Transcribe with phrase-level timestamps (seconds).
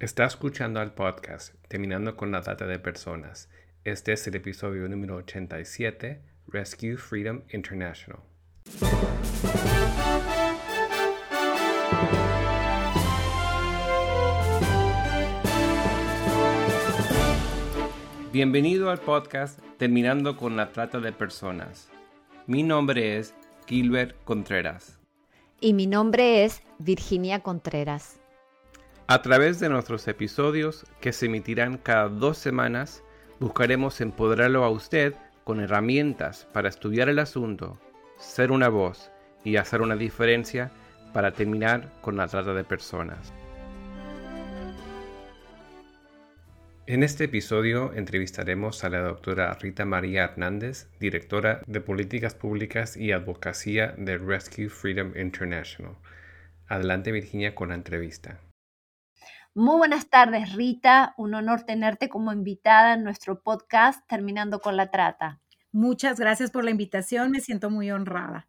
[0.00, 3.50] Está escuchando al podcast Terminando con la Trata de Personas.
[3.82, 8.20] Este es el episodio número 87, Rescue Freedom International.
[18.32, 21.90] Bienvenido al podcast Terminando con la Trata de Personas.
[22.46, 23.34] Mi nombre es
[23.66, 25.00] Gilbert Contreras.
[25.60, 28.20] Y mi nombre es Virginia Contreras.
[29.10, 33.02] A través de nuestros episodios, que se emitirán cada dos semanas,
[33.40, 37.80] buscaremos empoderarlo a usted con herramientas para estudiar el asunto,
[38.18, 39.10] ser una voz
[39.44, 40.70] y hacer una diferencia
[41.14, 43.32] para terminar con la trata de personas.
[46.86, 53.12] En este episodio entrevistaremos a la doctora Rita María Hernández, directora de Políticas Públicas y
[53.12, 55.96] Advocacia de Rescue Freedom International.
[56.66, 58.38] Adelante Virginia con la entrevista.
[59.60, 61.14] Muy buenas tardes, Rita.
[61.16, 65.40] Un honor tenerte como invitada en nuestro podcast Terminando con la Trata.
[65.72, 68.46] Muchas gracias por la invitación, me siento muy honrada.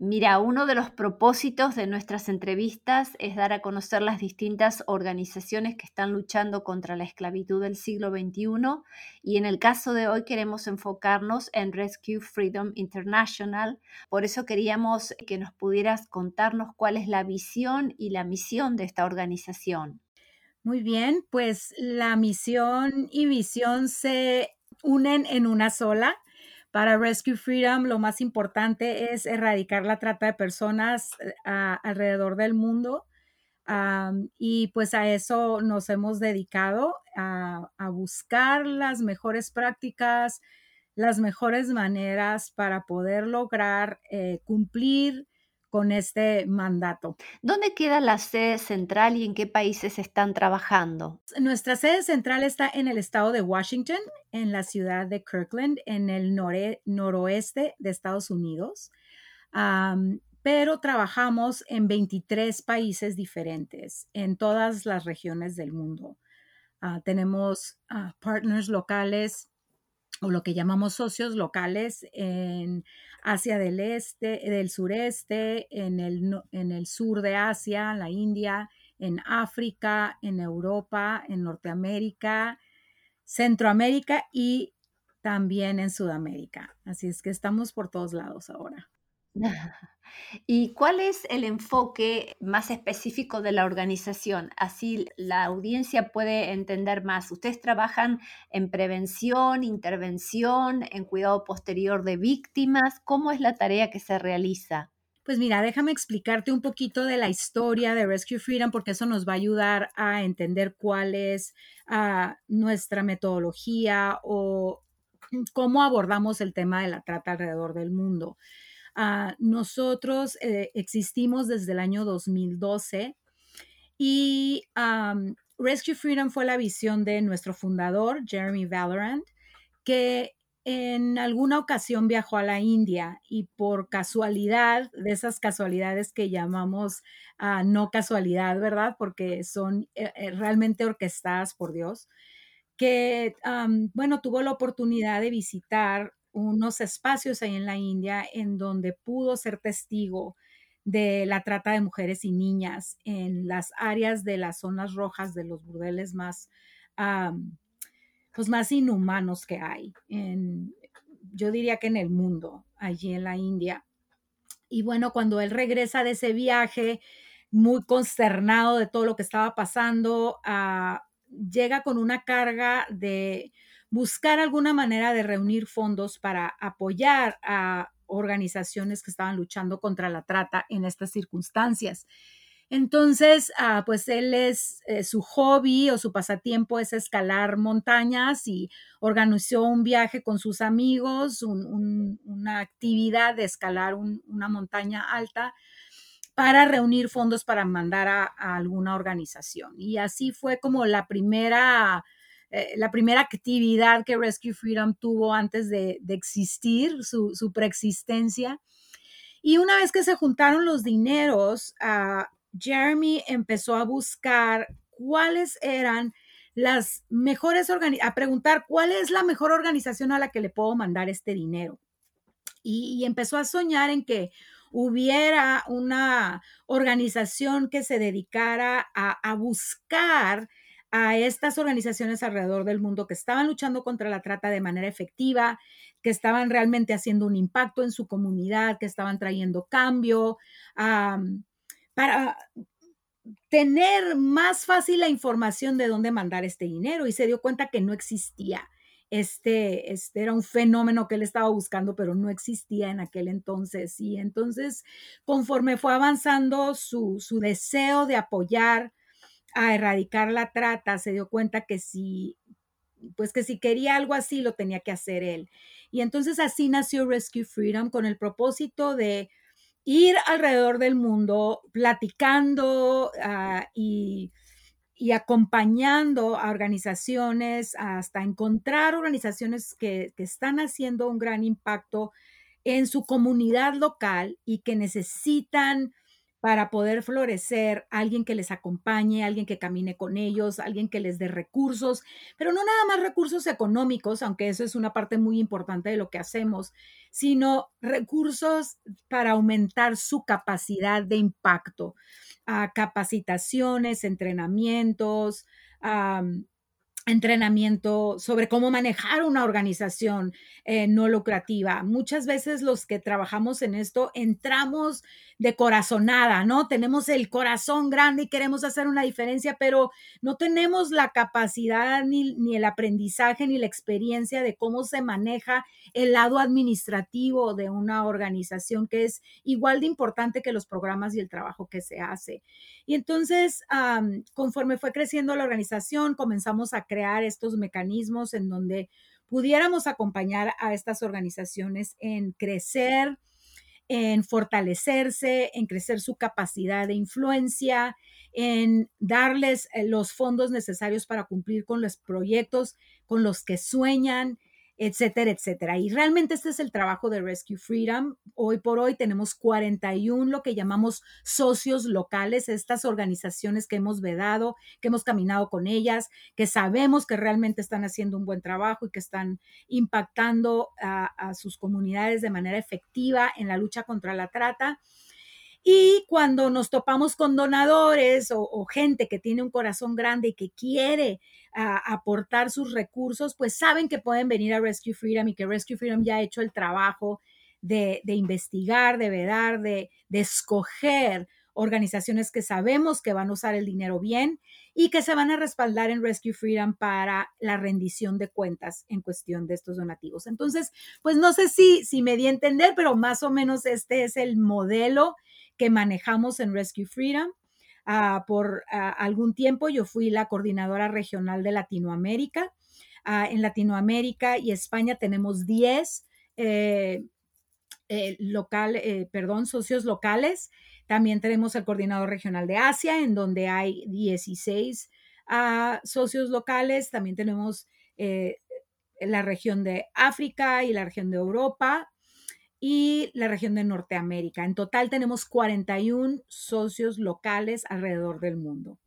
[0.00, 5.76] Mira, uno de los propósitos de nuestras entrevistas es dar a conocer las distintas organizaciones
[5.76, 8.82] que están luchando contra la esclavitud del siglo XXI
[9.22, 13.78] y en el caso de hoy queremos enfocarnos en Rescue Freedom International.
[14.08, 18.82] Por eso queríamos que nos pudieras contarnos cuál es la visión y la misión de
[18.82, 20.00] esta organización.
[20.64, 24.50] Muy bien, pues la misión y visión se
[24.82, 26.16] unen en una sola.
[26.70, 32.54] Para Rescue Freedom lo más importante es erradicar la trata de personas eh, alrededor del
[32.54, 33.04] mundo.
[34.38, 40.40] y pues a eso nos hemos dedicado, a, buscar las mejores prácticas,
[40.96, 45.26] las mejores maneras para poder lograr eh, cumplir
[45.70, 47.16] con este mandato.
[47.42, 51.20] ¿Dónde queda la sede central y en qué países están trabajando?
[51.40, 53.98] Nuestra sede central está en el estado de Washington,
[54.32, 58.90] en la ciudad de Kirkland, en el noroeste de Estados Unidos.
[60.42, 66.16] pero trabajamos en 23 países diferentes, en todas las regiones del mundo.
[66.80, 69.50] Ah, tenemos ah, partners locales
[70.20, 72.84] o lo que llamamos socios locales en
[73.22, 79.20] Asia del Este, del Sureste, en el, en el sur de Asia, la India, en
[79.26, 82.58] África, en Europa, en Norteamérica,
[83.24, 84.74] Centroamérica y
[85.20, 86.76] también en Sudamérica.
[86.84, 88.88] Así es que estamos por todos lados ahora.
[90.46, 94.50] ¿Y cuál es el enfoque más específico de la organización?
[94.56, 97.30] Así la audiencia puede entender más.
[97.32, 103.00] Ustedes trabajan en prevención, intervención, en cuidado posterior de víctimas.
[103.04, 104.90] ¿Cómo es la tarea que se realiza?
[105.24, 109.28] Pues mira, déjame explicarte un poquito de la historia de Rescue Freedom porque eso nos
[109.28, 111.54] va a ayudar a entender cuál es
[111.86, 114.82] ah, nuestra metodología o
[115.52, 118.38] cómo abordamos el tema de la trata alrededor del mundo.
[119.00, 123.16] Ah, nosotros eh, existimos desde el año 2012
[123.96, 124.64] y
[125.56, 129.22] Rescue Freedom fue la visión de nuestro fundador, Jeremy Valorant,
[129.84, 136.28] que en alguna ocasión viajó a la India y por casualidad, de esas casualidades que
[136.28, 137.04] llamamos
[137.40, 138.96] uh, no casualidad, ¿verdad?
[138.98, 142.08] Porque son eh, eh, realmente orquestadas por Dios,
[142.76, 143.36] que,
[143.94, 149.36] bueno, tuvo la oportunidad de visitar unos espacios ahí en la India en donde pudo
[149.36, 150.36] ser testigo
[150.84, 155.44] de la trata de mujeres y niñas en las áreas de las zonas rojas de
[155.44, 156.48] los burdeles más,
[158.34, 159.92] pues más inhumanos que hay,
[161.34, 163.84] yo diría que en el mundo, allí en la India.
[164.68, 167.00] Y bueno, cuando él regresa de ese viaje,
[167.50, 173.52] muy consternado de todo lo que estaba pasando, ah, llega con una carga de
[173.90, 180.22] buscar alguna manera de reunir fondos para apoyar a organizaciones que estaban luchando contra la
[180.22, 182.06] trata en estas circunstancias.
[182.70, 188.68] Entonces, ah, pues él es, eh, su hobby o su pasatiempo es escalar montañas y
[189.00, 195.54] organizó un viaje con sus amigos, una actividad de escalar una montaña alta
[196.34, 199.74] para reunir fondos para mandar a, alguna organización.
[199.78, 202.04] Y así fue como la primera
[202.50, 208.60] eh, la primera actividad que Rescue Freedom tuvo antes de, existir, su, preexistencia.
[209.42, 212.28] Y una vez que se juntaron los dineros, ah,
[212.58, 216.12] Jeremy empezó a buscar cuáles eran
[216.54, 221.08] las mejores a preguntar cuál es la mejor organización a la que le puedo mandar
[221.08, 221.78] este dinero.
[222.62, 224.30] Y, empezó a soñar en que
[224.72, 230.48] hubiera una organización que se dedicara a, a buscar
[230.90, 235.58] a estas organizaciones alrededor del mundo que estaban luchando contra la trata de manera efectiva,
[236.02, 240.38] que estaban realmente haciendo un impacto en su comunidad, que estaban trayendo cambio,
[241.94, 242.36] para
[243.48, 247.80] tener más fácil la información de dónde mandar este dinero y se dio cuenta que
[247.80, 248.68] no existía.
[249.10, 253.98] Este, este era un fenómeno que él estaba buscando, pero no existía en aquel entonces.
[254.00, 254.84] Y entonces,
[255.24, 258.92] conforme fue avanzando su, su deseo de apoyar
[259.54, 262.36] a erradicar la trata, se dio cuenta que si,
[263.16, 265.50] pues que si quería algo así, lo tenía que hacer él.
[265.90, 269.30] Y entonces así nació Rescue Freedom con el propósito de
[269.84, 274.32] ir alrededor del mundo platicando ah, y,
[275.14, 282.10] acompañando a organizaciones hasta encontrar organizaciones que, que están haciendo un gran impacto
[282.64, 285.94] en su comunidad local y que necesitan
[286.40, 291.18] para poder florecer, alguien que les acompañe, alguien que camine con ellos, alguien que les
[291.18, 292.02] dé recursos,
[292.36, 296.10] pero no nada más recursos económicos, aunque eso es una parte muy importante de lo
[296.10, 296.72] que hacemos,
[297.10, 301.94] sino recursos para aumentar su capacidad de impacto,
[302.46, 305.44] a capacitaciones, entrenamientos,
[307.10, 310.32] entrenamiento sobre cómo manejar una organización
[310.64, 311.82] eh, no lucrativa.
[311.82, 315.02] Muchas veces los que trabajamos en esto entramos
[315.38, 316.68] de corazonada, ¿no?
[316.68, 322.34] Tenemos el corazón grande y queremos hacer una diferencia, pero no tenemos la capacidad ni,
[322.34, 325.64] ni el aprendizaje ni la experiencia de cómo se maneja
[325.94, 331.20] el lado administrativo de una organización que es igual de importante que los programas y
[331.20, 332.42] el trabajo que se hace.
[332.84, 333.62] Y entonces,
[334.34, 336.82] conforme fue creciendo la organización, comenzamos a
[337.24, 338.90] estos mecanismos en donde
[339.28, 343.18] pudiéramos acompañar a estas organizaciones en crecer,
[343.88, 347.96] en fortalecerse, en crecer su capacidad de influencia,
[348.32, 354.38] en darles eh, los fondos necesarios para cumplir con los proyectos con los que sueñan,
[354.78, 355.76] etcétera, etcétera.
[355.76, 358.14] Y realmente este es el trabajo de Rescue Freedom.
[358.34, 364.54] Hoy por hoy tenemos 41 lo que llamamos socios locales, estas organizaciones que hemos vedado,
[364.80, 368.90] que hemos caminado con ellas, que sabemos que realmente están haciendo un buen trabajo y
[368.90, 374.28] que están impactando a, a sus comunidades de manera efectiva en la lucha contra la
[374.28, 374.78] trata.
[375.62, 380.50] Y cuando nos topamos con donadores o, gente que tiene un corazón grande y que
[380.50, 381.20] quiere
[381.54, 385.76] ah, aportar sus recursos, pues saben que pueden venir a Rescue Freedom y que Rescue
[385.76, 387.20] Freedom ya ha hecho el trabajo
[387.60, 393.98] de, investigar, de vedar, de, escoger organizaciones que sabemos que van a usar el dinero
[393.98, 394.38] bien
[394.74, 399.02] y que se van a respaldar en Rescue Freedom para la rendición de cuentas en
[399.02, 400.28] cuestión de estos donativos.
[400.28, 400.70] Entonces,
[401.02, 404.36] pues no sé si me di a entender, pero más o menos este es el
[404.36, 405.16] modelo
[405.58, 407.30] que manejamos en Rescue Freedom.
[407.84, 412.52] Ah, por ah, algún tiempo yo fui la coordinadora regional de Latinoamérica.
[413.04, 416.04] Ah, en Latinoamérica y España tenemos 10
[416.36, 417.04] eh,
[417.88, 420.50] eh, eh, perdón, socios locales.
[420.86, 424.90] También tenemos el coordinador regional de Asia, en donde hay 16
[425.84, 426.90] socios locales.
[426.90, 427.68] También tenemos
[429.00, 431.90] la región de África y la región de Europa
[432.60, 434.44] y la región de Norteamérica.
[434.44, 438.78] En total tenemos 41 socios locales alrededor del mundo.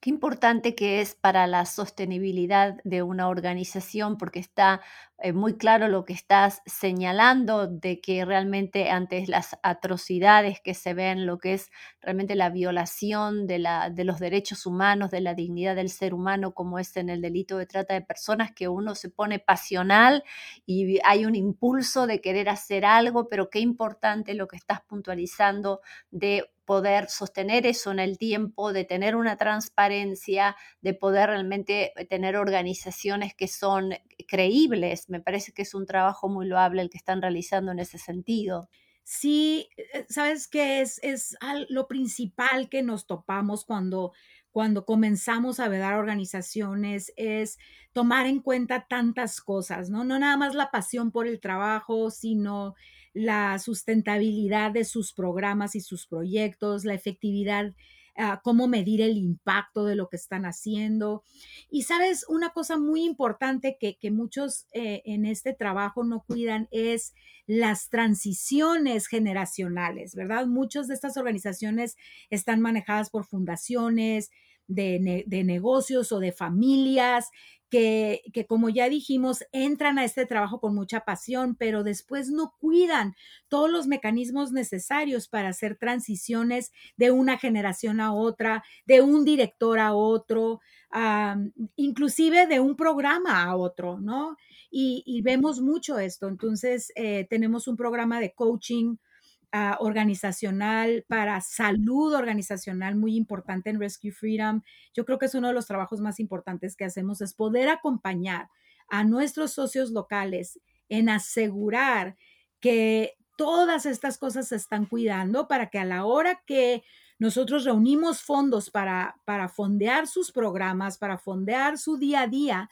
[0.00, 4.82] Qué importante que es para la sostenibilidad de una organización, porque está
[5.18, 10.92] eh, muy claro lo que estás señalando de que realmente ante las atrocidades que se
[10.94, 11.70] ven, lo que es
[12.02, 16.52] realmente la violación de, la, de los derechos humanos, de la dignidad del ser humano,
[16.52, 20.22] como es en el delito de trata de personas, que uno se pone pasional
[20.66, 25.80] y hay un impulso de querer hacer algo, pero qué importante lo que estás puntualizando
[26.10, 32.36] de poder sostener eso en el tiempo, de tener una transparencia, de poder realmente tener
[32.36, 33.94] organizaciones que son
[34.28, 35.08] creíbles.
[35.08, 38.68] Me parece que es un trabajo muy loable el que están realizando en ese sentido.
[39.04, 41.36] Sí, eh, sabes que es, es
[41.68, 44.12] lo principal que nos topamos cuando,
[44.50, 47.56] cuando comenzamos a ver organizaciones, es
[47.92, 50.02] tomar en cuenta tantas cosas, ¿no?
[50.02, 52.74] No nada más la pasión por el trabajo, sino
[53.16, 57.72] la sustentabilidad de sus programas y sus proyectos, la efectividad
[58.42, 61.22] cómo medir el impacto de lo que están haciendo.
[61.70, 67.14] Y sabes, una cosa muy importante que, muchos eh, en este trabajo no cuidan es
[67.46, 70.46] las transiciones generacionales, ¿verdad?
[70.46, 71.96] Muchas de estas organizaciones
[72.30, 74.30] están manejadas por fundaciones,
[74.68, 77.30] de, de, negocios o de familias
[77.70, 82.54] que, que, como ya dijimos, entran a este trabajo con mucha pasión, pero después no
[82.58, 83.14] cuidan
[83.48, 89.78] todos los mecanismos necesarios para hacer transiciones de una generación a otra, de un director
[89.78, 90.60] a otro,
[91.76, 94.36] inclusive de un programa a otro, ¿no?
[94.70, 96.28] Y, y vemos mucho esto.
[96.28, 98.96] Entonces, eh, tenemos un programa de coaching
[99.54, 104.62] uh, organizacional, para salud organizacional muy importante en Rescue Freedom.
[104.94, 108.48] Yo creo que es uno de los trabajos más importantes que hacemos, es poder acompañar
[108.88, 112.16] a nuestros socios locales en asegurar
[112.60, 116.82] que todas estas cosas se están cuidando para que a la hora que
[117.18, 122.70] nosotros reunimos fondos para, para fondear sus programas, para fondear su día a día,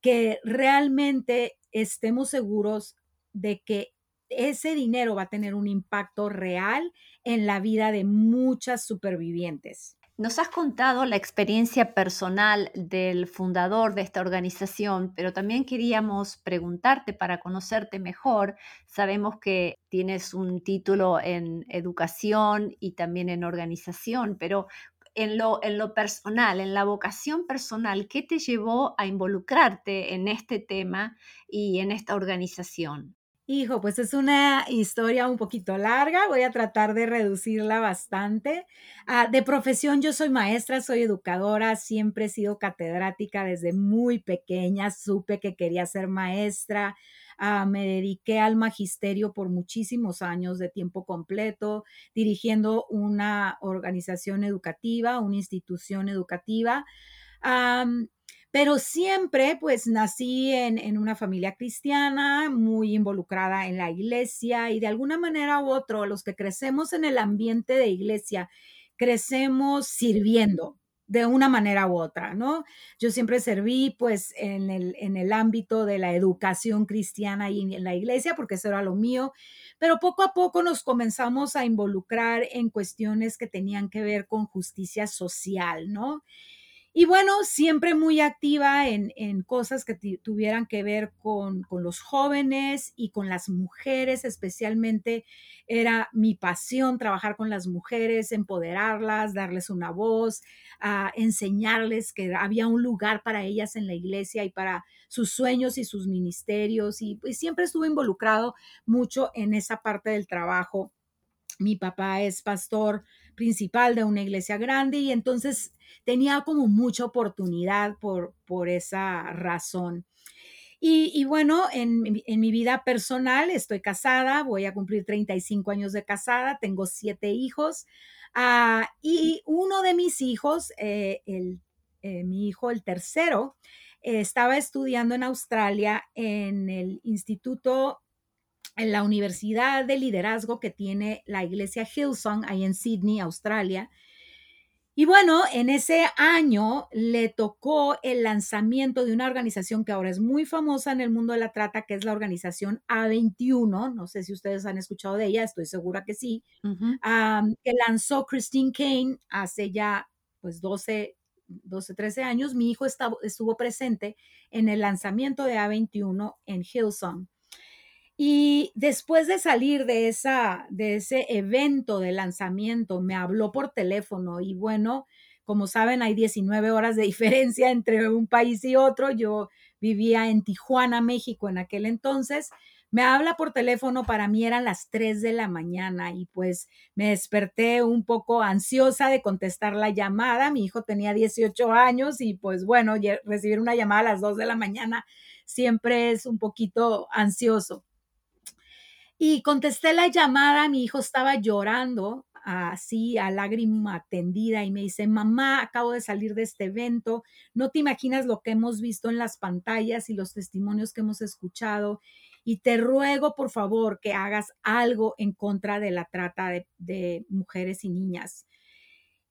[0.00, 2.96] que realmente estemos seguros
[3.32, 3.93] de que
[4.28, 6.92] ese dinero va a tener un impacto real
[7.24, 9.96] en la vida de muchas supervivientes.
[10.16, 17.12] Nos has contado la experiencia personal del fundador de esta organización, pero también queríamos preguntarte
[17.14, 18.54] para conocerte mejor.
[18.86, 24.68] Sabemos que tienes un título en educación y también en organización, pero
[25.16, 30.28] en lo, en lo personal, en la vocación personal, ¿qué te llevó a involucrarte en
[30.28, 31.16] este tema
[31.48, 33.16] y en esta organización?
[33.46, 38.66] Hijo, pues es una historia un poquito larga, voy a tratar de reducirla bastante.
[39.06, 44.90] Ah, de profesión yo soy maestra, soy educadora, siempre he sido catedrática desde muy pequeña,
[44.90, 46.96] supe que quería ser maestra,
[47.36, 51.84] ah, me dediqué al magisterio por muchísimos años de tiempo completo,
[52.14, 56.86] dirigiendo una organización educativa, una institución educativa
[58.54, 64.86] pero siempre pues nací en, una familia cristiana, muy involucrada en la iglesia y de
[64.86, 68.48] alguna manera u otra, los que crecemos en el ambiente de iglesia,
[68.96, 72.62] crecemos sirviendo de una manera u otra, ¿no?
[73.00, 77.82] Yo siempre serví pues en el, en el ámbito de la educación cristiana y en
[77.82, 79.32] la iglesia, porque eso era lo mío,
[79.80, 84.46] pero poco a poco nos comenzamos a involucrar en cuestiones que tenían que ver con
[84.46, 86.22] justicia social, ¿no?
[86.96, 93.10] Y bueno, siempre muy activa en, cosas que tuvieran que ver con, los jóvenes y
[93.10, 95.24] con las mujeres, especialmente
[95.66, 100.42] era mi pasión trabajar con las mujeres, empoderarlas, darles una voz,
[100.78, 105.78] a enseñarles que había un lugar para ellas en la iglesia y para sus sueños
[105.78, 107.02] y sus ministerios.
[107.02, 108.54] Y pues, siempre estuve involucrado
[108.86, 110.92] mucho en esa parte del trabajo.
[111.58, 115.72] Mi papá es pastor principal de una iglesia grande y entonces
[116.04, 120.04] tenía como mucha oportunidad por, por esa razón.
[120.86, 126.58] Y, bueno, en, mi vida personal estoy casada, voy a cumplir 35 años de casada,
[126.60, 127.86] tengo siete hijos
[128.34, 131.62] ah, y uno de mis hijos, eh, el,
[132.02, 133.56] eh, mi hijo, el tercero,
[134.02, 138.02] estaba estudiando en Australia en el Instituto
[138.76, 143.90] en la Universidad de Liderazgo que tiene la iglesia Hillsong ahí en Sydney, Australia.
[144.96, 150.20] Y bueno, en ese año le tocó el lanzamiento de una organización que ahora es
[150.20, 153.92] muy famosa en el mundo de la trata, que es la organización A21.
[153.92, 156.44] No sé si ustedes han escuchado de ella, estoy segura que sí.
[157.64, 160.08] que lanzó Christine Kane hace ya
[160.40, 161.16] pues 12,
[161.48, 162.54] 12 13 años.
[162.54, 164.16] Mi hijo estuvo presente
[164.50, 167.26] en el lanzamiento de A21 en Hillsong.
[168.16, 174.40] Y después de salir de, esa, de ese evento de lanzamiento, me habló por teléfono
[174.40, 175.06] y bueno,
[175.44, 179.10] como saben, hay 19 horas de diferencia entre un país y otro.
[179.10, 182.50] Yo vivía en Tijuana, México en aquel entonces.
[182.90, 187.08] Me habla por teléfono, para mí eran las 3 de la mañana y pues me
[187.10, 190.52] desperté un poco ansiosa de contestar la llamada.
[190.52, 192.94] Mi hijo tenía 18 años y pues bueno,
[193.24, 195.04] recibir una llamada a las 2 de la mañana
[195.44, 197.84] siempre es un poquito ansioso.
[199.18, 205.06] Y contesté la llamada, mi hijo estaba llorando así a lágrima tendida y me dice,
[205.06, 207.22] mamá, acabo de salir de este evento,
[207.54, 211.22] no te imaginas lo que hemos visto en las pantallas y los testimonios que hemos
[211.22, 212.00] escuchado
[212.44, 217.84] y te ruego por favor que hagas algo en contra de la trata de, mujeres
[217.84, 218.46] y niñas.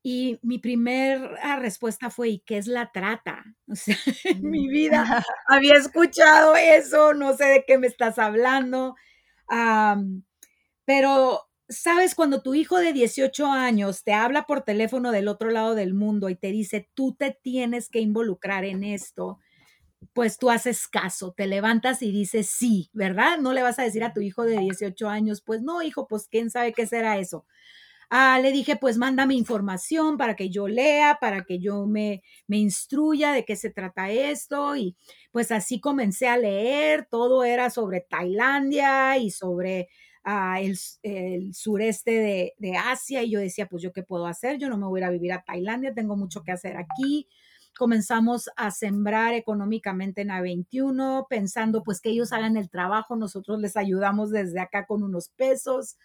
[0.05, 3.45] Y mi primera respuesta fue, ¿y qué es la trata?
[3.67, 5.23] O sea, en mi vida mm.
[5.53, 8.95] había escuchado eso, no sé de qué me estás hablando
[10.85, 12.15] pero, ¿sabes?
[12.15, 16.29] Cuando tu hijo de 18 años te habla por teléfono del otro lado del mundo
[16.29, 19.39] y te dice, tú te tienes que involucrar en esto,
[20.13, 23.39] pues tú haces caso, te levantas y dices sí, ¿verdad?
[23.39, 26.27] No le vas a decir a tu hijo de 18 años, pues no, hijo, pues
[26.29, 27.45] quién sabe qué será eso.
[28.09, 32.57] Ah, le dije, pues mándame información para que yo lea, para que yo me, me
[32.57, 34.75] instruya de qué se trata esto.
[34.75, 34.95] Y
[35.31, 39.89] pues así comencé a leer, todo era sobre Tailandia y sobre
[40.23, 43.23] ah, el, el, sureste de, de, Asia.
[43.23, 45.11] Y yo decía, pues yo qué puedo hacer, yo no me voy a ir a
[45.11, 47.27] vivir a Tailandia, tengo mucho que hacer aquí.
[47.77, 53.75] Comenzamos a sembrar económicamente en A21, pensando pues que ellos hagan el trabajo, nosotros les
[53.75, 55.97] ayudamos desde acá con unos pesos.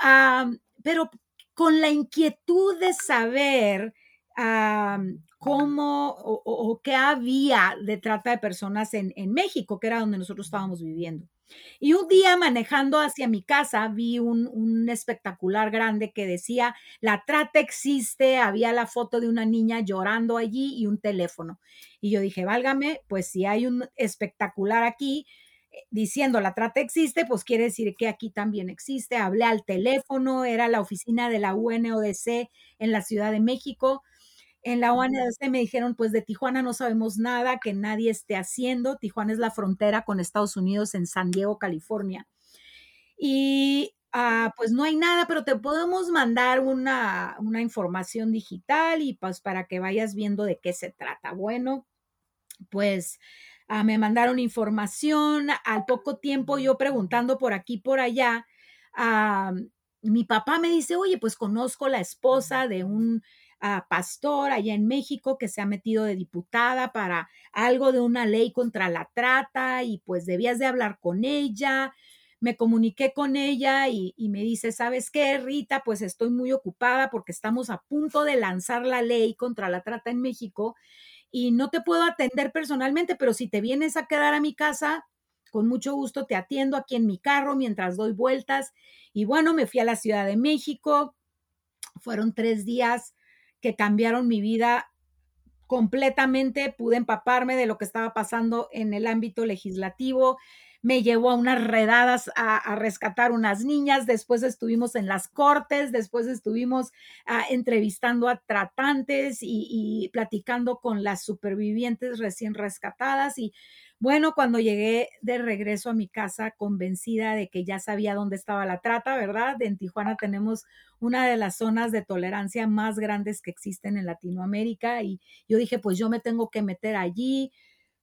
[0.00, 0.50] Ah,
[0.82, 1.10] pero
[1.54, 3.94] con la inquietud de saber
[5.38, 10.48] cómo o, qué había de trata de personas en, en, México, que era donde nosotros
[10.48, 11.26] estábamos viviendo.
[11.78, 17.22] Y un día manejando hacia mi casa vi un, un, espectacular grande que decía, la
[17.26, 21.60] trata existe, había la foto de una niña llorando allí y un teléfono.
[22.00, 25.26] Y yo dije, válgame, pues si hay un espectacular aquí,
[25.90, 29.16] diciendo la trata existe, pues quiere decir que aquí también existe.
[29.16, 34.02] Hablé al teléfono, era la oficina de la UNODC en la Ciudad de México.
[34.62, 38.96] En la UNODC me dijeron, pues de Tijuana no sabemos nada que nadie esté haciendo.
[38.96, 42.26] Tijuana es la frontera con Estados Unidos en San Diego, California.
[43.18, 49.14] Y ah, pues no hay nada, pero te podemos mandar una, una información digital y
[49.14, 51.32] pues para que vayas viendo de qué se trata.
[51.32, 51.86] Bueno,
[52.70, 53.18] pues
[53.68, 58.46] Ah, me mandaron información, al poco tiempo yo preguntando por aquí, por allá,
[58.94, 59.52] ah,
[60.02, 63.22] mi papá me dice, oye, pues conozco la esposa de un
[63.60, 68.24] ah, pastor allá en México que se ha metido de diputada para algo de una
[68.26, 71.92] ley contra la trata y pues debías de hablar con ella.
[72.38, 75.82] Me comuniqué con ella y, y me dice, ¿sabes qué, Rita?
[75.84, 80.10] Pues estoy muy ocupada porque estamos a punto de lanzar la ley contra la trata
[80.10, 80.76] en México
[81.38, 85.06] y no te puedo atender personalmente, pero si te vienes a quedar a mi casa,
[85.50, 88.72] con mucho gusto te atiendo aquí en mi carro mientras doy vueltas.
[89.12, 91.14] Y bueno, me fui a la Ciudad de México.
[92.00, 93.14] Fueron tres días
[93.60, 94.90] que cambiaron mi vida
[95.66, 96.72] completamente.
[96.72, 100.38] Pude empaparme de lo que estaba pasando en el ámbito legislativo
[100.82, 106.26] me llevó a unas redadas a, rescatar unas niñas, después estuvimos en las cortes, después
[106.26, 106.92] estuvimos
[107.26, 113.52] ah, entrevistando a tratantes y, y platicando con las supervivientes recién rescatadas y
[113.98, 118.66] bueno, cuando llegué de regreso a mi casa convencida de que ya sabía dónde estaba
[118.66, 119.56] la trata, ¿verdad?
[119.62, 120.66] En Tijuana tenemos
[121.00, 125.78] una de las zonas de tolerancia más grandes que existen en Latinoamérica y yo dije,
[125.78, 127.52] pues yo me tengo que meter allí,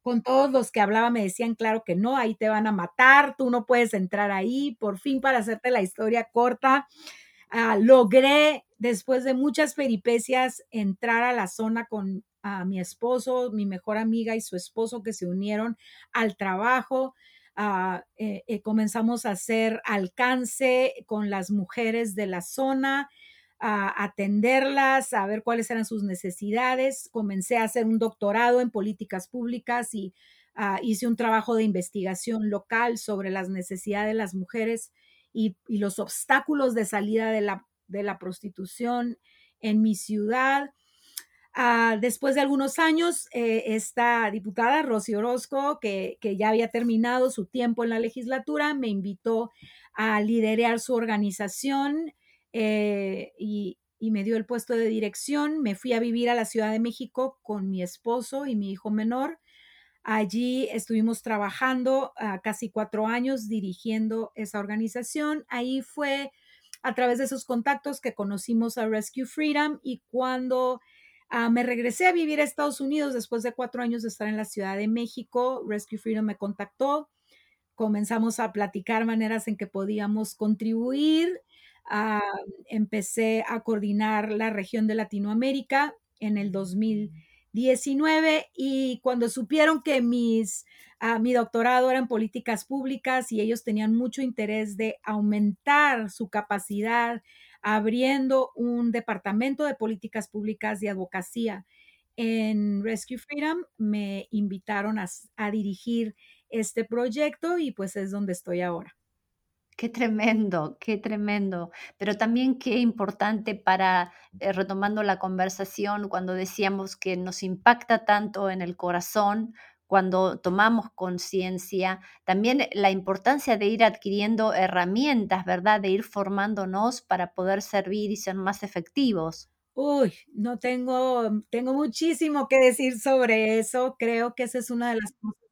[0.04, 3.36] con todos los que hablaba me decían, claro que no, ahí te van a matar,
[3.38, 4.78] tú no puedes entrar ahí.
[4.80, 6.88] Por fin, para hacerte la historia corta,
[7.54, 12.24] uh, logré, después de muchas peripecias, entrar a la zona con
[12.66, 15.78] mi esposo, mi mejor amiga y su esposo que se unieron
[16.12, 17.16] al trabajo.
[17.56, 23.10] Uh, eh, eh, comenzamos a hacer alcance con las mujeres de la zona
[23.66, 27.08] a atenderlas, a ver cuáles eran sus necesidades.
[27.10, 30.14] Comencé a hacer un doctorado en políticas públicas y
[30.58, 34.92] uh, hice un trabajo de investigación local sobre las necesidades de las mujeres
[35.32, 37.40] y, los obstáculos de salida de
[38.04, 39.18] la, prostitución
[39.62, 40.74] en mi ciudad.
[41.56, 47.32] Uh, después de algunos años, eh, esta diputada, Rosy Orozco, que, que, ya había terminado
[47.32, 49.52] su tiempo en la legislatura, me invitó
[49.94, 52.12] a liderar su organización
[52.54, 55.62] eh, y, me dio el puesto de dirección.
[55.62, 58.92] Me fui a vivir a la Ciudad de México con mi esposo y mi hijo
[58.92, 59.40] menor.
[60.04, 65.46] Allí estuvimos trabajando uh, casi cuatro años dirigiendo esa organización.
[65.48, 66.32] Ahí fue
[66.82, 70.82] a través de esos contactos que conocimos a Rescue Freedom y cuando
[71.32, 74.36] uh, me regresé a vivir a Estados Unidos después de cuatro años de estar en
[74.36, 77.10] la Ciudad de México, Rescue Freedom me contactó.
[77.74, 81.40] Comenzamos a platicar maneras en que podíamos contribuir
[81.92, 82.20] Uh,
[82.68, 90.66] empecé a coordinar la región de Latinoamérica en el 2019 y cuando supieron que mis,
[91.02, 96.30] uh, mi doctorado era en políticas públicas y ellos tenían mucho interés de aumentar su
[96.30, 97.22] capacidad
[97.62, 101.66] abriendo un departamento de políticas públicas y advocacía
[102.16, 106.16] en Rescue Freedom, me invitaron a, a dirigir
[106.50, 108.96] este proyecto y pues es donde estoy ahora.
[109.78, 111.72] Qué tremendo, qué tremendo.
[111.98, 118.50] Pero también qué importante para, eh, retomando la conversación, cuando decíamos que nos impacta tanto
[118.50, 119.54] en el corazón,
[119.88, 125.82] cuando tomamos conciencia, también la importancia de ir adquiriendo herramientas, ¿verdad?
[125.82, 129.50] De ir formándonos para poder servir y ser más efectivos.
[129.76, 133.96] Uy, no tengo, tengo muchísimo que decir sobre eso.
[133.98, 135.43] Creo que esa es una de las cosas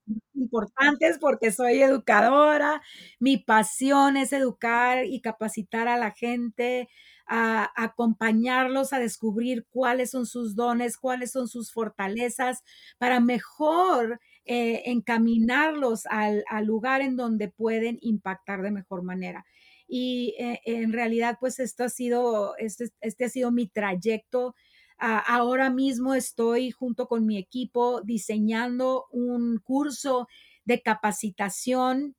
[0.41, 2.81] importantes porque soy educadora,
[3.19, 6.89] mi pasión es educar y capacitar a la gente
[7.33, 12.61] a acompañarlos a descubrir cuáles son sus dones, cuáles son sus fortalezas,
[12.97, 19.45] para mejor eh, encaminarlos al, lugar en donde pueden impactar de mejor manera.
[19.87, 24.55] Y eh, en realidad, pues esto ha sido, este, este ha sido mi trayecto.
[25.01, 30.27] Ahora mismo estoy junto con mi equipo diseñando un curso
[30.63, 32.15] de capacitación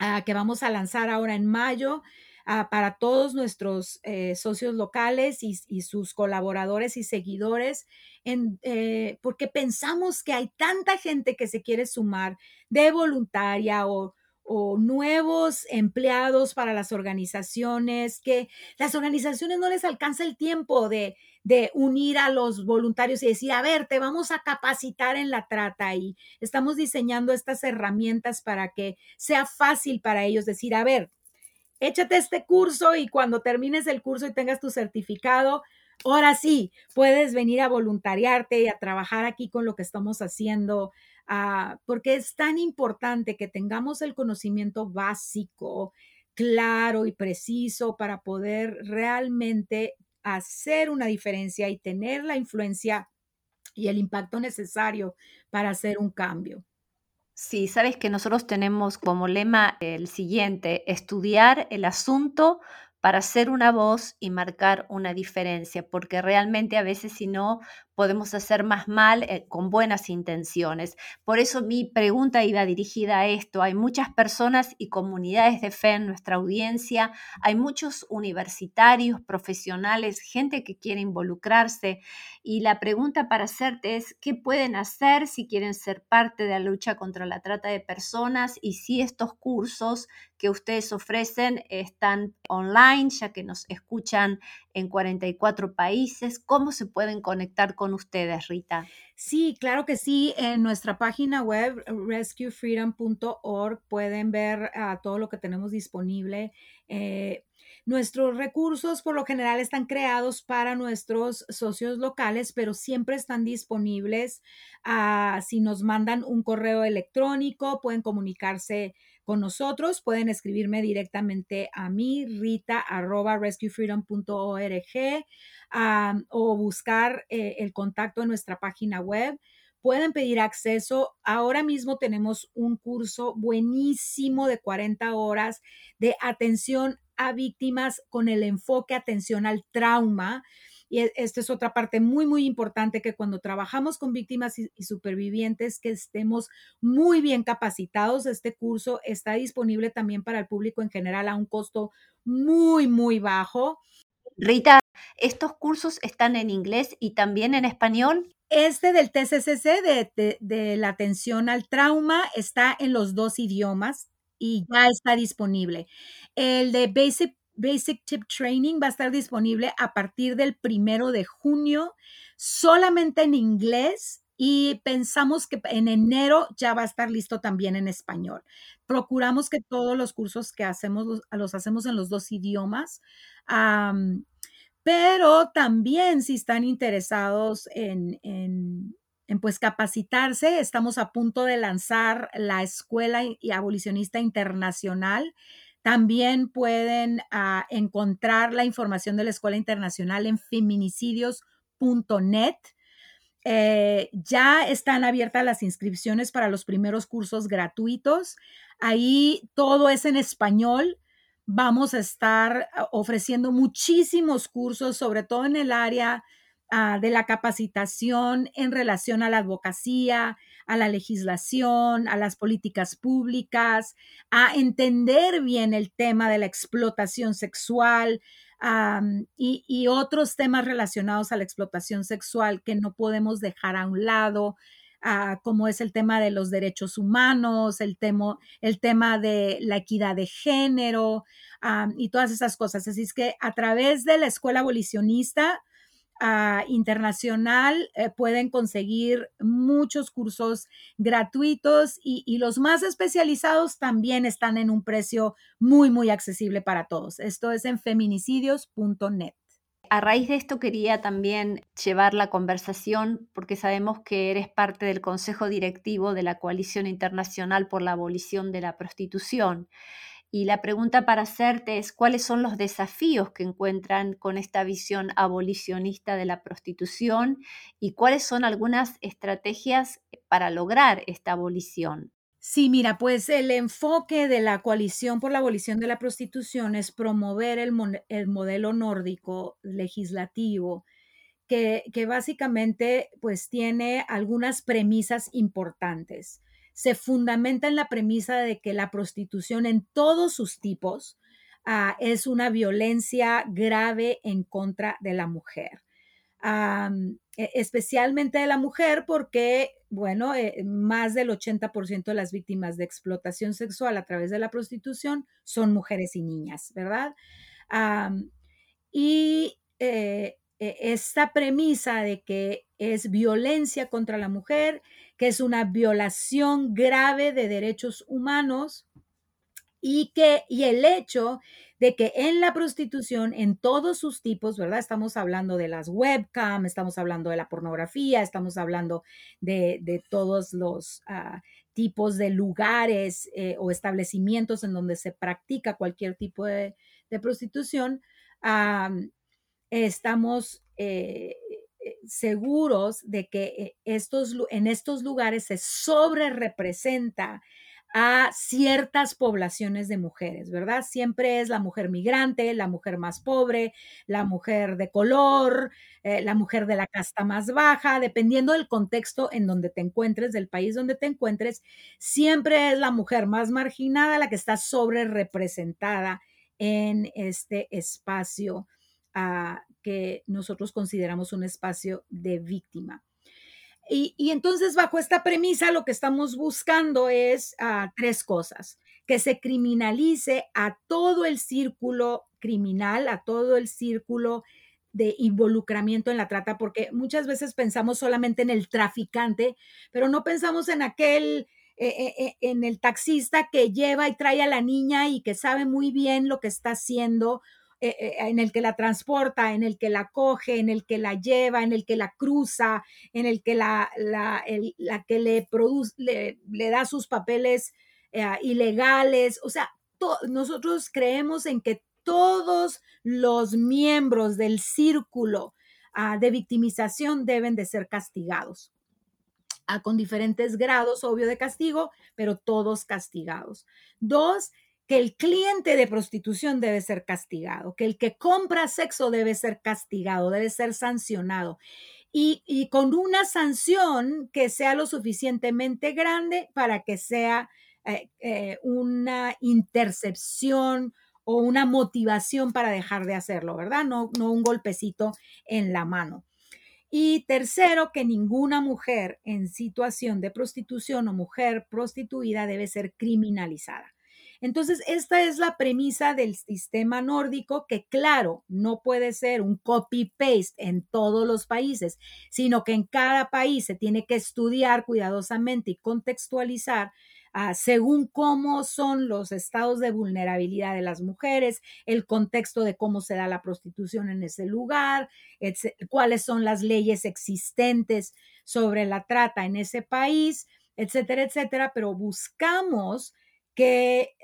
[0.00, 2.02] ah, que vamos a lanzar ahora en mayo
[2.44, 7.86] ah, para todos nuestros eh, socios locales y, sus colaboradores y seguidores,
[8.24, 12.36] eh, porque pensamos que hay tanta gente que se quiere sumar
[12.68, 14.16] de voluntaria o,
[14.48, 21.16] o nuevos empleados para las organizaciones, que las organizaciones no les alcanza el tiempo de,
[21.44, 25.46] de unir a los voluntarios y decir, a ver, te vamos a capacitar en la
[25.48, 31.10] trata y estamos diseñando estas herramientas para que sea fácil para ellos decir, a ver,
[31.80, 35.62] échate este curso y cuando termines el curso y tengas tu certificado,
[36.04, 40.92] ahora sí, puedes venir a voluntariarte y a trabajar aquí con lo que estamos haciendo,
[41.26, 45.92] ah, porque es tan importante que tengamos el conocimiento básico,
[46.34, 53.08] claro y preciso para poder realmente hacer una diferencia y tener la influencia
[53.74, 55.14] y el impacto necesario
[55.50, 56.64] para hacer un cambio.
[57.34, 62.60] Sí, sabes que nosotros tenemos como lema el siguiente, estudiar el asunto
[63.00, 67.60] para ser una voz y marcar una diferencia, porque realmente a veces si no
[67.94, 70.96] podemos hacer más mal eh, con buenas intenciones.
[71.24, 73.60] Por eso mi pregunta iba dirigida a esto.
[73.60, 80.62] Hay muchas personas y comunidades de fe en nuestra audiencia, hay muchos universitarios, profesionales, gente
[80.62, 82.00] que quiere involucrarse
[82.42, 86.60] y la pregunta para hacerte es, ¿qué pueden hacer si quieren ser parte de la
[86.60, 90.06] lucha contra la trata de personas y si estos cursos
[90.38, 94.40] que ustedes ofrecen están online, ya que nos escuchan
[94.72, 96.38] en 44 países?
[96.38, 98.86] ¿Cómo se pueden conectar con ustedes, Rita?
[99.14, 100.34] Sí, claro que sí.
[100.36, 106.52] En nuestra página web rescuefreedom.org pueden ver ah, todo lo que tenemos disponible.
[106.88, 107.44] Eh,
[107.84, 114.42] nuestros recursos por lo general están creados para nuestros socios locales, pero siempre están disponibles.
[114.84, 118.94] Ah, si nos mandan un correo electrónico, pueden comunicarse
[119.28, 120.00] con nosotros.
[120.00, 125.24] Pueden escribirme directamente a mí, rita arroba rescuefreedom.org
[126.30, 129.38] o buscar eh, el contacto en nuestra página web.
[129.82, 131.10] Pueden pedir acceso.
[131.22, 135.60] Ahora mismo tenemos un curso buenísimo de 40 horas
[135.98, 140.42] de atención a víctimas con el enfoque atención al trauma.
[140.88, 144.70] Y e, esta es otra parte muy, muy importante que cuando trabajamos con víctimas y,
[144.82, 146.48] supervivientes, que estemos
[146.80, 148.26] muy bien capacitados.
[148.26, 151.92] Este curso está disponible también para el público en general a un costo
[152.24, 153.78] muy, muy bajo.
[154.36, 154.80] Rita,
[155.16, 158.34] ¿estos cursos están en inglés y también en español?
[158.50, 164.64] Este del TCCC de, de, la atención al trauma está en los dos idiomas y
[164.72, 165.86] ya está disponible.
[166.34, 171.24] El de Basic Basic Tip Training va a estar disponible a partir del primero de
[171.24, 171.94] junio,
[172.36, 177.88] solamente en inglés y pensamos que en enero ya va a estar listo también en
[177.88, 178.44] español.
[178.86, 183.02] Procuramos que todos los cursos que hacemos los, hacemos en los dos idiomas.
[184.84, 188.94] pero también si están interesados en, en,
[189.40, 195.34] pues capacitarse, estamos a punto de lanzar la Escuela Abolicionista Internacional
[195.82, 202.56] también pueden ah, encontrar la información de la Escuela Internacional en feminicidios.net.
[203.44, 208.36] Eh, ya están abiertas las inscripciones para los primeros cursos gratuitos.
[208.80, 210.98] Ahí todo es en español.
[211.46, 216.24] Vamos a estar ah, ofreciendo muchísimos cursos, sobre todo en el área
[216.70, 220.36] ah, de la capacitación en relación a la advocacia,
[220.68, 223.96] a la legislación, a las políticas públicas,
[224.30, 228.20] a entender bien el tema de la explotación sexual
[229.36, 234.56] y, otros temas relacionados a la explotación sexual que no podemos dejar a un lado.
[235.00, 237.96] Ah, como es el tema de los derechos humanos, el,
[238.60, 241.24] el tema de la equidad de género
[241.96, 242.86] y todas esas cosas.
[242.86, 245.62] Así es que a través de la escuela abolicionista
[246.68, 254.84] internacional eh, pueden conseguir muchos cursos gratuitos y, los más especializados también están en un
[254.84, 257.18] precio muy, muy accesible para todos.
[257.18, 259.34] Esto es en feminicidios.net.
[259.90, 265.00] A raíz de esto quería también llevar la conversación porque sabemos que eres parte del
[265.00, 269.68] Consejo Directivo de la Coalición Internacional por la Abolición de la Prostitución
[270.30, 275.08] Y la pregunta para hacerte es, ¿cuáles son los desafíos que encuentran con esta visión
[275.16, 277.38] abolicionista de la prostitución
[277.80, 282.12] y cuáles son algunas estrategias para lograr esta abolición?
[282.40, 286.92] Sí, mira, pues el enfoque de la coalición por la abolición de la prostitución es
[286.92, 290.84] promover el, modelo nórdico legislativo
[291.48, 296.42] que, que, básicamente pues tiene algunas premisas importantes
[296.78, 301.18] se fundamenta en la premisa de que la prostitución en todos sus tipos
[301.64, 305.82] ah, es una violencia grave en contra de la mujer.
[306.40, 312.84] E, especialmente de la mujer porque, bueno, eh, más del 80% de las víctimas de
[312.84, 317.16] explotación sexual a través de la prostitución son mujeres y niñas, ¿verdad?
[318.92, 324.80] y eh, e, esta premisa de que es violencia contra la mujer
[325.18, 328.86] que es una violación grave de derechos humanos
[329.80, 331.40] y que y el hecho
[331.80, 334.78] de que en la prostitución en todos sus tipos, ¿verdad?
[334.78, 339.04] Estamos hablando de las webcam, estamos hablando de la pornografía, estamos hablando
[339.40, 341.42] de, todos los ah,
[341.74, 346.74] tipos de lugares eh, o establecimientos en donde se practica cualquier tipo de,
[347.22, 348.02] prostitución.
[349.70, 351.36] estamos eh,
[352.08, 357.42] seguros de que eh, estos, en estos lugares se sobre representa
[357.94, 360.82] a ciertas poblaciones de mujeres, ¿verdad?
[360.86, 363.72] Siempre es la mujer migrante, la mujer más pobre,
[364.06, 365.70] la mujer de color,
[366.02, 370.32] eh, la mujer de la casta más baja, dependiendo del contexto en donde te encuentres,
[370.32, 371.62] del país donde te encuentres,
[371.98, 376.20] siempre es la mujer más marginada la que está sobre representada
[376.58, 378.66] en este espacio
[379.88, 383.02] que nosotros consideramos un espacio de víctima.
[383.88, 389.40] Y, entonces bajo esta premisa lo que estamos buscando es ah, tres cosas, que se
[389.40, 394.44] criminalice a todo el círculo criminal, a todo el círculo
[394.92, 399.56] de involucramiento en la trata, porque muchas veces pensamos solamente en el traficante,
[399.90, 401.46] pero no pensamos en aquel,
[401.78, 405.34] eh, eh, eh, en el taxista que lleva y trae a la niña y que
[405.34, 407.40] sabe muy bien lo que está haciendo
[407.80, 410.98] eh, eh, en el que la transporta, en el que la coge, en el que
[410.98, 414.44] la lleva, en el que la cruza, en el que la, la,
[415.06, 417.72] que le, produce, le, da sus papeles
[418.10, 419.38] eh, ilegales.
[419.44, 419.70] O sea,
[420.28, 425.54] nosotros creemos en que todos los miembros del círculo
[425.92, 428.72] ah, de victimización deben de ser castigados.
[429.68, 433.66] Ah, con diferentes grados, obvio, de castigo, pero todos castigados.
[434.00, 434.50] Dos,
[434.88, 439.60] que el cliente de prostitución debe ser castigado, que el que compra sexo debe ser
[439.62, 441.58] castigado, debe ser sancionado.
[442.10, 447.50] Y, con una sanción que sea lo suficientemente grande para que sea
[447.84, 453.84] eh, eh, una intercepción o una motivación para dejar de hacerlo, ¿verdad?
[453.84, 455.12] No, no un golpecito
[455.44, 456.24] en la mano.
[456.90, 463.94] Y tercero, que ninguna mujer en situación de prostitución o mujer prostituida debe ser criminalizada.
[464.40, 470.54] Entonces, esta es la premisa del sistema nórdico que, claro, no puede ser un copy-paste
[470.58, 471.98] en todos los países,
[472.30, 476.92] sino que en cada país se tiene que estudiar cuidadosamente y contextualizar
[477.32, 483.00] ah, según cómo son los estados de vulnerabilidad de las mujeres, el contexto de cómo
[483.00, 485.08] se da la prostitución en ese lugar,
[485.88, 490.46] cuáles son las leyes existentes sobre la trata en ese país,
[490.76, 493.14] etcétera, etcétera, pero buscamos
[493.58, 494.14] que,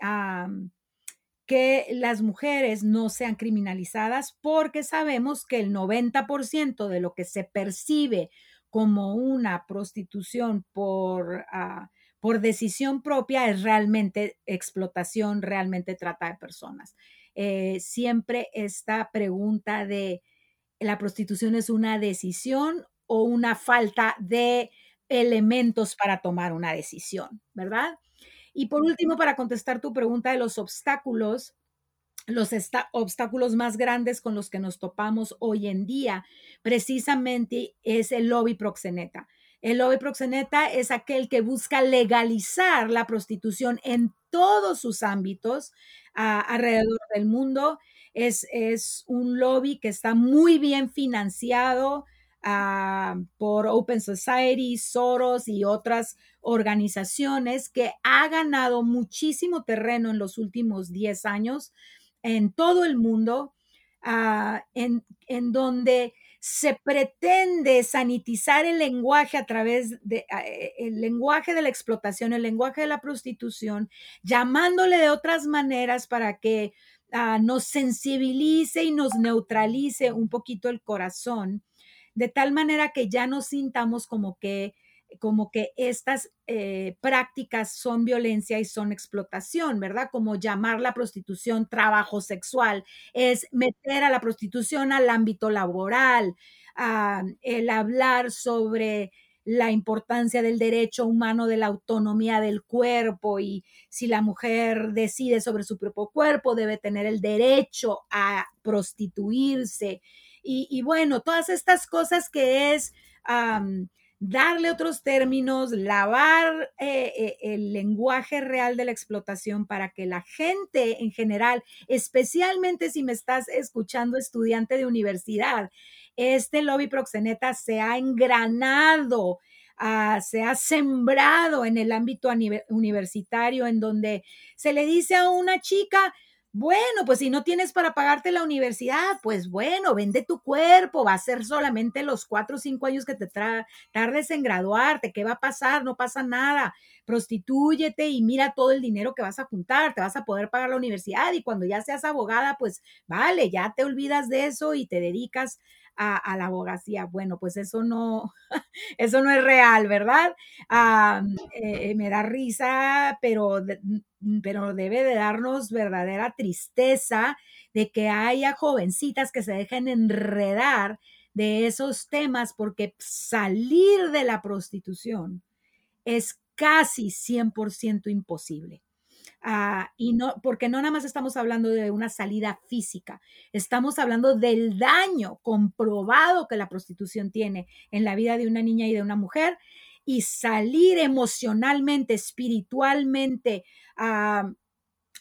[1.44, 7.42] que las mujeres no sean criminalizadas porque sabemos que el 90% de lo que se
[7.42, 8.30] percibe
[8.70, 16.94] como una prostitución por, ah, por decisión propia es realmente explotación, realmente trata de personas.
[17.34, 20.22] Eh, siempre esta pregunta de
[20.78, 24.70] la prostitución es una decisión o una falta de
[25.08, 27.98] elementos para tomar una decisión, ¿verdad?
[28.54, 31.54] Y por último, para contestar tu pregunta de los obstáculos,
[32.26, 32.50] los
[32.92, 36.24] obstáculos más grandes con los que nos topamos hoy en día,
[36.62, 39.28] precisamente es el lobby proxeneta.
[39.60, 45.72] El lobby proxeneta es aquel que busca legalizar la prostitución en todos sus ámbitos
[46.14, 47.78] alrededor del mundo.
[48.14, 52.04] Es, es un lobby que está muy bien financiado,
[52.46, 60.36] Ah, por Open Society, Soros y otras organizaciones que ha ganado muchísimo terreno en los
[60.36, 61.72] últimos 10 años
[62.22, 63.54] en todo el mundo,
[64.02, 71.54] ah, en, en donde se pretende sanitizar el lenguaje a través de eh, el lenguaje
[71.54, 73.88] de la explotación, el lenguaje de la prostitución,
[74.22, 76.74] llamándole de otras maneras para que
[77.12, 81.62] ah, nos sensibilice y nos neutralice un poquito el corazón,
[82.14, 84.74] de tal manera que ya nos sintamos como que
[85.20, 90.08] como que estas eh, prácticas son violencia y son explotación, ¿verdad?
[90.10, 96.34] Como llamar la prostitución trabajo sexual, es meter a la prostitución al ámbito laboral,
[96.76, 99.12] ah, el hablar sobre
[99.44, 105.42] la importancia del derecho humano de la autonomía del cuerpo y si la mujer decide
[105.42, 110.00] sobre su propio cuerpo, debe tener el derecho a prostituirse.
[110.44, 112.92] Y, bueno, todas estas cosas que es
[114.20, 120.22] darle otros términos, lavar eh, eh, el lenguaje real de la explotación para que la
[120.22, 125.70] gente en general, especialmente si me estás escuchando estudiante de universidad,
[126.16, 129.40] este lobby proxeneta se ha engranado,
[129.76, 132.30] ah, se ha sembrado en el ámbito
[132.68, 134.24] universitario en donde
[134.56, 136.14] se le dice a una chica,
[136.56, 141.14] bueno, pues si no tienes para pagarte la universidad, pues bueno, vende tu cuerpo, va
[141.14, 143.26] a ser solamente los cuatro o cinco años que te
[143.92, 145.82] tardes en graduarte, ¿qué va a pasar?
[145.84, 146.72] No pasa nada,
[147.06, 150.70] prostitúyete y mira todo el dinero que vas a juntar, te vas a poder pagar
[150.70, 154.86] la universidad y cuando ya seas abogada, pues vale, ya te olvidas de eso y
[154.86, 155.58] te dedicas
[155.96, 157.06] a, la abogacía.
[157.06, 158.32] Bueno, pues eso no,
[158.98, 160.34] eso no es real, ¿verdad?
[160.68, 161.22] Ah,
[161.54, 163.60] eh, me da risa, pero,
[164.20, 167.36] mm, pero debe de darnos verdadera tristeza
[167.72, 170.98] de que haya jovencitas que se dejen enredar
[171.32, 175.42] de esos temas porque salir de la prostitución
[176.04, 178.83] es casi 100% imposible.
[179.46, 183.20] Ah, y no, porque no nada más estamos hablando de una salida física,
[183.52, 188.86] estamos hablando del daño comprobado que la prostitución tiene en la vida de una niña
[188.86, 189.58] y de una mujer
[190.06, 193.64] y salir emocionalmente, espiritualmente,
[193.98, 194.50] ah,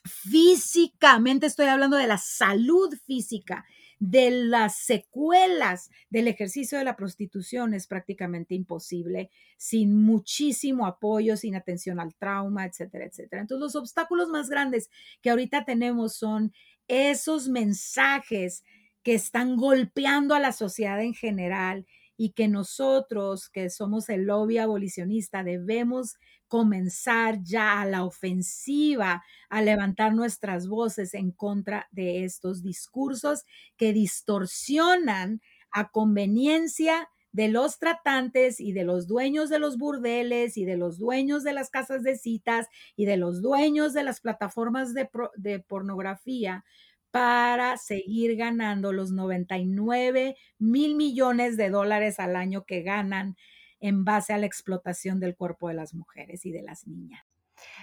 [0.06, 3.66] físicamente, estoy hablando de la salud física
[4.06, 11.56] de las secuelas del ejercicio de la prostitución es prácticamente imposible sin muchísimo apoyo, sin
[11.56, 13.44] atención al trauma, etcétera, etcétera.
[13.44, 14.90] Entonces, los obstáculos más grandes
[15.22, 16.52] que ahorita tenemos son
[16.90, 18.66] esos mensajes
[19.04, 21.86] que están golpeando a la sociedad en general
[22.18, 26.18] y que nosotros, que somos el lobby abolicionista, debemos
[26.54, 33.44] comenzar ya a la ofensiva, a levantar nuestras voces en contra de estos discursos
[33.76, 40.64] que distorsionan a conveniencia de los tratantes y de los dueños de los burdeles y
[40.64, 44.94] de los dueños de las casas de citas y de los dueños de las plataformas
[44.94, 46.64] de, pornografía
[47.10, 53.38] para seguir ganando los 99 mil millones de dólares al año que ganan
[53.84, 57.22] en base a la explotación del cuerpo de las mujeres y de las niñas.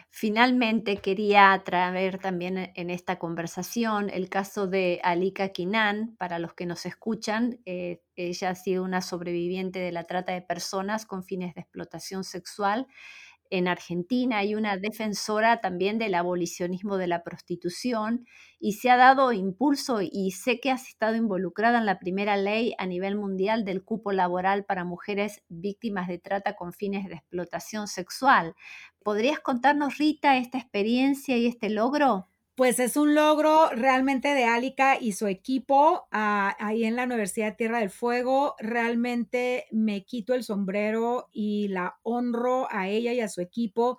[0.08, 6.16] Finalmente, quería traer también e, en esta conversación el caso de Alika Kinan.
[6.16, 10.42] Para los que nos escuchan, eh, ella ha sido una sobreviviente de la trata de
[10.42, 12.86] personas con fines de explotación sexual
[13.50, 18.26] en Argentina hay una defensora también del abolicionismo de la prostitución
[18.58, 22.74] y se ha dado impulso y sé que has estado involucrada en la primera ley
[22.78, 27.88] a nivel mundial del cupo laboral para mujeres víctimas de trata con fines de explotación
[27.88, 28.54] sexual.
[29.02, 32.29] ¿Podrías contarnos, Rita, esta experiencia y este logro?
[32.61, 37.46] Pues es un logro realmente de Álica y su equipo ah, ahí en la Universidad
[37.46, 38.55] de Tierra del Fuego.
[38.59, 43.99] Realmente me quito el sombrero y la honro a ella y a su equipo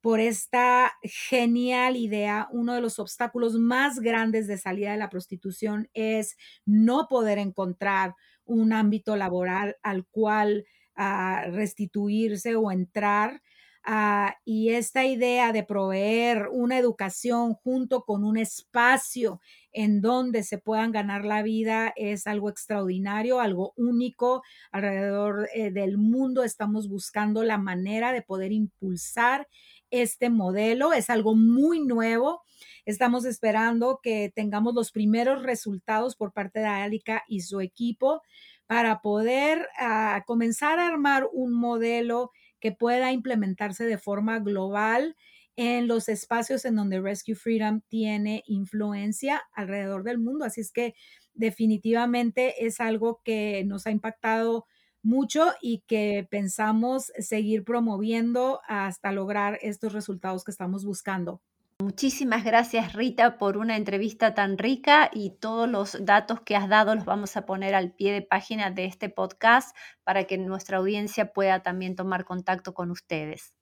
[0.00, 2.46] por esta genial idea.
[2.52, 8.14] Uno de los obstáculos más grandes de salida de la prostitución es no poder encontrar
[8.44, 10.64] un ámbito laboral al cual
[10.94, 13.42] ah, restituirse o entrar.
[13.88, 19.40] Ah, y esta idea de proveer una educación junto con un espacio
[19.72, 25.98] en donde se puedan ganar la vida es algo extraordinario, algo único alrededor eh, del
[25.98, 26.42] mundo.
[26.42, 29.46] Estamos buscando la manera de poder impulsar
[29.90, 30.92] este modelo.
[30.92, 32.42] Es algo muy nuevo.
[32.86, 38.22] Estamos esperando que tengamos los primeros resultados por parte de Alica y su equipo
[38.66, 42.32] para poder ah, comenzar a armar un modelo
[42.66, 45.14] que pueda implementarse de forma global
[45.54, 50.44] en los espacios en donde Rescue Freedom tiene influencia alrededor del mundo.
[50.44, 50.96] Así es que
[51.32, 54.66] definitivamente es algo que nos ha impactado
[55.00, 61.40] mucho y que pensamos seguir promoviendo hasta lograr estos resultados que estamos buscando.
[61.78, 66.94] Muchísimas gracias Rita por una entrevista tan rica y todos los datos que has dado
[66.94, 71.34] los vamos a poner al pie de página de este podcast para que nuestra audiencia
[71.34, 73.54] pueda también tomar contacto con ustedes.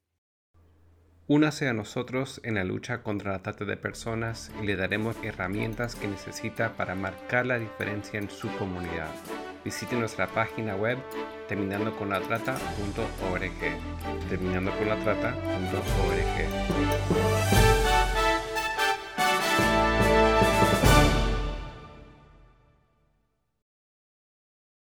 [1.27, 5.97] Únase a nosotros en la lucha contra la trata de personas y le daremos herramientas
[5.97, 9.11] que necesita para marcar la diferencia en su comunidad.
[9.65, 10.99] Visite nuestra página web
[11.49, 13.51] terminando con la trata.org.
[14.29, 14.95] Terminando con la.